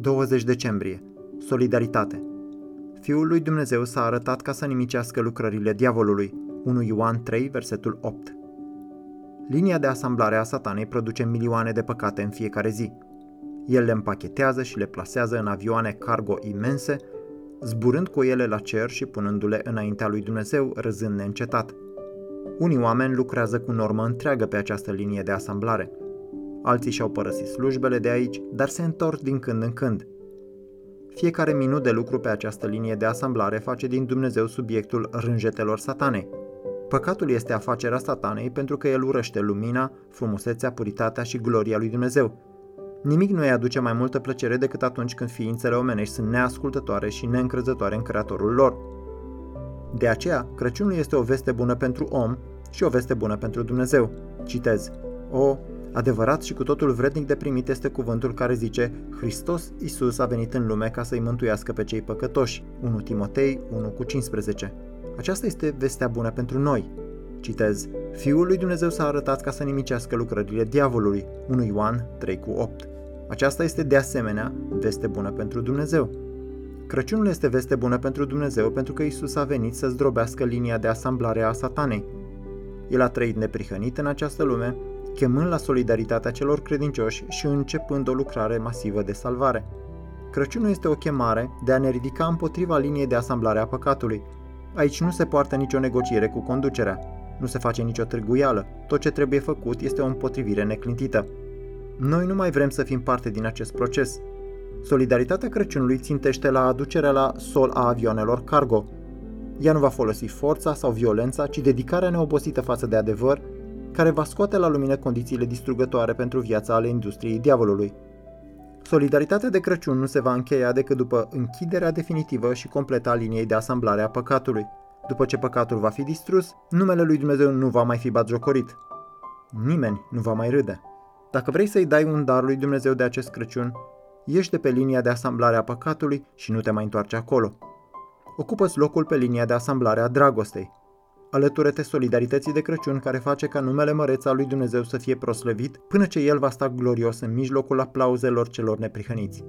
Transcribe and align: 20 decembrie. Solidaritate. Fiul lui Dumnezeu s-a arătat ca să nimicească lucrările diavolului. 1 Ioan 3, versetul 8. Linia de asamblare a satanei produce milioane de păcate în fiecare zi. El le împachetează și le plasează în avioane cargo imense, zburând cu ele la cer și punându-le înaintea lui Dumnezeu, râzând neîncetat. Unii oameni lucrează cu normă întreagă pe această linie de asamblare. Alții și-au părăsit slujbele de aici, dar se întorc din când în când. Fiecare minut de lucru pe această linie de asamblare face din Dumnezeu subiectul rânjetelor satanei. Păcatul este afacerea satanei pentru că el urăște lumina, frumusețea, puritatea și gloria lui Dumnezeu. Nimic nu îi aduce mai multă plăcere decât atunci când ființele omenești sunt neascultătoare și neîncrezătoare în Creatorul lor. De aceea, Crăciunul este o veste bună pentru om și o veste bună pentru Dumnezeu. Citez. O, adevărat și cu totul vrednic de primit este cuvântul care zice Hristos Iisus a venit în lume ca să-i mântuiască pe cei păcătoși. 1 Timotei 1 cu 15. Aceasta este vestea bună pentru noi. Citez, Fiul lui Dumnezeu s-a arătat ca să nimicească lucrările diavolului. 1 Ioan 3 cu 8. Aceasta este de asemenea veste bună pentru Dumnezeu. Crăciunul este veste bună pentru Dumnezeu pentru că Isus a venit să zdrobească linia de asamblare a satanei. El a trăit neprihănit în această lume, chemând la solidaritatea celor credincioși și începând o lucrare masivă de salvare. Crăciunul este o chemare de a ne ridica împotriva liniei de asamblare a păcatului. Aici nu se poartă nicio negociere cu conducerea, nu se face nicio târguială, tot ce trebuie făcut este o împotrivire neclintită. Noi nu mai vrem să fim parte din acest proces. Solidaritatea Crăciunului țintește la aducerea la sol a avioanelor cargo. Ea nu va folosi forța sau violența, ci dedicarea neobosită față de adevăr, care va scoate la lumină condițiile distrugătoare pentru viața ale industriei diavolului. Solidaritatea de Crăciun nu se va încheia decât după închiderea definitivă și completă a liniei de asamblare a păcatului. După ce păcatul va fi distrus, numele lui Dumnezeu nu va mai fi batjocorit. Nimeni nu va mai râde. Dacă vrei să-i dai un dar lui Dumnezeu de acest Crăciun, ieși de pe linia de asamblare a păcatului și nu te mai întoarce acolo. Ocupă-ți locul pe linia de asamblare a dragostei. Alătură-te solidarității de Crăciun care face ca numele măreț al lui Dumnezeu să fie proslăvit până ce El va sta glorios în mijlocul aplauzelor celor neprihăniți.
20 0.00 0.44
decembrie. 0.44 1.02
Solidaritate. 1.38 2.22
Fiul 3.00 3.26
lui 3.26 3.40
Dumnezeu 3.40 3.84
s-a 3.84 4.04
arătat 4.04 4.40
ca 4.40 4.52
să 4.52 4.66
nimicească 4.66 5.20
lucrările 5.20 5.72
diavolului. 5.72 6.34
1 6.64 6.82
Ioan 6.82 7.22
3, 7.22 7.48
versetul 7.48 7.98
8. 8.00 8.36
Linia 9.48 9.78
de 9.78 9.86
asamblare 9.86 10.36
a 10.36 10.42
satanei 10.42 10.86
produce 10.86 11.24
milioane 11.24 11.72
de 11.72 11.82
păcate 11.82 12.22
în 12.22 12.30
fiecare 12.30 12.68
zi. 12.68 12.92
El 13.66 13.84
le 13.84 13.92
împachetează 13.92 14.62
și 14.62 14.78
le 14.78 14.86
plasează 14.86 15.38
în 15.38 15.46
avioane 15.46 15.90
cargo 15.90 16.36
imense, 16.40 16.96
zburând 17.62 18.08
cu 18.08 18.22
ele 18.22 18.46
la 18.46 18.58
cer 18.58 18.90
și 18.90 19.06
punându-le 19.06 19.60
înaintea 19.64 20.08
lui 20.08 20.20
Dumnezeu, 20.20 20.72
râzând 20.76 21.16
neîncetat. 21.16 21.74
Unii 22.58 22.78
oameni 22.78 23.14
lucrează 23.14 23.60
cu 23.60 23.72
normă 23.72 24.04
întreagă 24.04 24.46
pe 24.46 24.56
această 24.56 24.92
linie 24.92 25.22
de 25.22 25.32
asamblare. 25.32 25.90
Alții 26.62 26.90
și-au 26.90 27.10
părăsit 27.10 27.46
slujbele 27.46 27.98
de 27.98 28.10
aici, 28.10 28.42
dar 28.52 28.68
se 28.68 28.82
întorc 28.82 29.20
din 29.20 29.38
când 29.38 29.62
în 29.62 29.72
când. 29.72 30.06
Fiecare 31.14 31.52
minut 31.52 31.82
de 31.82 31.90
lucru 31.90 32.18
pe 32.18 32.28
această 32.28 32.66
linie 32.66 32.94
de 32.94 33.04
asamblare 33.04 33.58
face 33.58 33.86
din 33.86 34.04
Dumnezeu 34.04 34.46
subiectul 34.46 35.08
rânjetelor 35.12 35.78
satanei. 35.78 36.28
Păcatul 36.88 37.30
este 37.30 37.52
afacerea 37.52 37.98
satanei 37.98 38.50
pentru 38.50 38.76
că 38.76 38.88
el 38.88 39.02
urăște 39.02 39.40
lumina, 39.40 39.92
frumusețea, 40.08 40.72
puritatea 40.72 41.22
și 41.22 41.38
gloria 41.38 41.78
lui 41.78 41.88
Dumnezeu. 41.88 42.38
Nimic 43.02 43.30
nu 43.30 43.40
îi 43.40 43.50
aduce 43.50 43.80
mai 43.80 43.92
multă 43.92 44.18
plăcere 44.18 44.56
decât 44.56 44.82
atunci 44.82 45.14
când 45.14 45.30
ființele 45.30 45.74
omenești 45.74 46.14
sunt 46.14 46.28
neascultătoare 46.28 47.08
și 47.08 47.26
neîncrezătoare 47.26 47.94
în 47.94 48.02
Creatorul 48.02 48.54
lor. 48.54 48.76
De 49.98 50.08
aceea, 50.08 50.48
Crăciunul 50.56 50.92
este 50.92 51.16
o 51.16 51.22
veste 51.22 51.52
bună 51.52 51.74
pentru 51.74 52.04
om 52.04 52.36
și 52.70 52.82
o 52.82 52.88
veste 52.88 53.14
bună 53.14 53.36
pentru 53.36 53.62
Dumnezeu. 53.62 54.10
Citez. 54.44 54.90
O, 55.30 55.58
adevărat 55.92 56.42
și 56.42 56.54
cu 56.54 56.62
totul 56.62 56.92
vrednic 56.92 57.26
de 57.26 57.34
primit 57.34 57.68
este 57.68 57.88
cuvântul 57.88 58.34
care 58.34 58.54
zice 58.54 58.92
Hristos 59.16 59.72
Iisus 59.78 60.18
a 60.18 60.26
venit 60.26 60.54
în 60.54 60.66
lume 60.66 60.88
ca 60.88 61.02
să-i 61.02 61.20
mântuiască 61.20 61.72
pe 61.72 61.84
cei 61.84 62.02
păcătoși. 62.02 62.64
1 62.80 63.00
Timotei 63.00 63.60
1 63.70 63.88
cu 63.88 64.02
15. 64.02 64.72
Aceasta 65.16 65.46
este 65.46 65.74
vestea 65.78 66.08
bună 66.08 66.30
pentru 66.30 66.58
noi. 66.58 66.90
Citez, 67.40 67.88
Fiul 68.12 68.46
lui 68.46 68.56
Dumnezeu 68.56 68.90
s-a 68.90 69.06
arătat 69.06 69.40
ca 69.40 69.50
să 69.50 69.62
nimicească 69.62 70.16
lucrările 70.16 70.64
diavolului. 70.64 71.26
1 71.48 71.64
Ioan 71.64 72.06
3 72.18 72.38
cu 72.38 72.50
8. 72.50 72.88
Aceasta 73.28 73.64
este 73.64 73.82
de 73.82 73.96
asemenea 73.96 74.52
veste 74.68 75.06
bună 75.06 75.30
pentru 75.30 75.60
Dumnezeu. 75.60 76.10
Crăciunul 76.86 77.26
este 77.26 77.48
veste 77.48 77.74
bună 77.74 77.98
pentru 77.98 78.24
Dumnezeu 78.24 78.70
pentru 78.70 78.92
că 78.92 79.02
Isus 79.02 79.34
a 79.34 79.44
venit 79.44 79.74
să 79.74 79.88
zdrobească 79.88 80.44
linia 80.44 80.78
de 80.78 80.88
asamblare 80.88 81.42
a 81.42 81.52
satanei. 81.52 82.04
El 82.88 83.00
a 83.00 83.08
trăit 83.08 83.36
neprihănit 83.36 83.98
în 83.98 84.06
această 84.06 84.42
lume, 84.42 84.76
chemând 85.14 85.48
la 85.48 85.56
solidaritatea 85.56 86.30
celor 86.30 86.60
credincioși 86.60 87.24
și 87.28 87.46
începând 87.46 88.08
o 88.08 88.12
lucrare 88.12 88.58
masivă 88.58 89.02
de 89.02 89.12
salvare. 89.12 89.64
Crăciunul 90.30 90.70
este 90.70 90.88
o 90.88 90.94
chemare 90.94 91.50
de 91.64 91.72
a 91.72 91.78
ne 91.78 91.90
ridica 91.90 92.26
împotriva 92.26 92.78
liniei 92.78 93.06
de 93.06 93.14
asamblare 93.14 93.58
a 93.58 93.66
păcatului. 93.66 94.22
Aici 94.74 95.00
nu 95.00 95.10
se 95.10 95.24
poartă 95.24 95.56
nicio 95.56 95.78
negociere 95.78 96.28
cu 96.28 96.40
conducerea, 96.40 96.98
nu 97.38 97.46
se 97.46 97.58
face 97.58 97.82
nicio 97.82 98.04
târguială, 98.04 98.66
tot 98.86 99.00
ce 99.00 99.10
trebuie 99.10 99.40
făcut 99.40 99.80
este 99.80 100.00
o 100.00 100.06
împotrivire 100.06 100.64
neclintită. 100.64 101.26
Noi 101.96 102.26
nu 102.26 102.34
mai 102.34 102.50
vrem 102.50 102.70
să 102.70 102.82
fim 102.82 103.00
parte 103.00 103.30
din 103.30 103.46
acest 103.46 103.72
proces. 103.72 104.20
Solidaritatea 104.84 105.48
Crăciunului 105.48 105.98
țintește 105.98 106.50
la 106.50 106.66
aducerea 106.66 107.10
la 107.10 107.32
sol 107.36 107.70
a 107.74 107.88
avioanelor 107.88 108.44
cargo. 108.44 108.84
Ea 109.60 109.72
nu 109.72 109.78
va 109.78 109.88
folosi 109.88 110.26
forța 110.26 110.74
sau 110.74 110.90
violența, 110.90 111.46
ci 111.46 111.58
dedicarea 111.58 112.10
neobosită 112.10 112.60
față 112.60 112.86
de 112.86 112.96
adevăr, 112.96 113.40
care 113.92 114.10
va 114.10 114.24
scoate 114.24 114.56
la 114.56 114.68
lumină 114.68 114.96
condițiile 114.96 115.44
distrugătoare 115.44 116.12
pentru 116.12 116.40
viața 116.40 116.74
ale 116.74 116.88
industriei 116.88 117.38
diavolului. 117.38 117.92
Solidaritatea 118.82 119.48
de 119.48 119.60
Crăciun 119.60 119.98
nu 119.98 120.06
se 120.06 120.20
va 120.20 120.32
încheia 120.32 120.72
decât 120.72 120.96
după 120.96 121.28
închiderea 121.30 121.90
definitivă 121.90 122.54
și 122.54 122.68
completă 122.68 123.10
a 123.10 123.14
liniei 123.14 123.46
de 123.46 123.54
asamblare 123.54 124.02
a 124.02 124.08
păcatului. 124.08 124.66
După 125.08 125.24
ce 125.24 125.36
păcatul 125.36 125.78
va 125.78 125.88
fi 125.88 126.02
distrus, 126.02 126.54
numele 126.70 127.02
lui 127.02 127.16
Dumnezeu 127.16 127.50
nu 127.50 127.68
va 127.68 127.82
mai 127.82 127.98
fi 127.98 128.10
batjocorit. 128.10 128.76
Nimeni 129.64 130.00
nu 130.10 130.20
va 130.20 130.32
mai 130.32 130.50
râde. 130.50 130.80
Dacă 131.30 131.50
vrei 131.50 131.66
să-i 131.66 131.86
dai 131.86 132.04
un 132.04 132.24
dar 132.24 132.42
lui 132.42 132.56
Dumnezeu 132.56 132.94
de 132.94 133.02
acest 133.02 133.28
Crăciun, 133.28 133.72
ieși 134.24 134.50
de 134.50 134.58
pe 134.58 134.68
linia 134.68 135.00
de 135.00 135.08
asamblare 135.08 135.56
a 135.56 135.62
păcatului 135.62 136.26
și 136.34 136.52
nu 136.52 136.60
te 136.60 136.70
mai 136.70 136.84
întoarce 136.84 137.16
acolo. 137.16 137.52
Ocupă-ți 138.36 138.78
locul 138.78 139.04
pe 139.04 139.16
linia 139.16 139.44
de 139.44 139.52
asamblare 139.52 140.00
a 140.00 140.08
dragostei. 140.08 140.70
Alătură-te 141.30 141.82
solidarității 141.82 142.52
de 142.52 142.60
Crăciun 142.60 142.98
care 142.98 143.18
face 143.18 143.46
ca 143.46 143.60
numele 143.60 143.92
măreț 143.92 144.24
al 144.24 144.36
lui 144.36 144.46
Dumnezeu 144.46 144.82
să 144.82 144.98
fie 144.98 145.16
proslăvit 145.16 145.76
până 145.76 146.06
ce 146.06 146.18
El 146.18 146.38
va 146.38 146.50
sta 146.50 146.68
glorios 146.68 147.20
în 147.20 147.34
mijlocul 147.34 147.80
aplauzelor 147.80 148.48
celor 148.48 148.78
neprihăniți. 148.78 149.44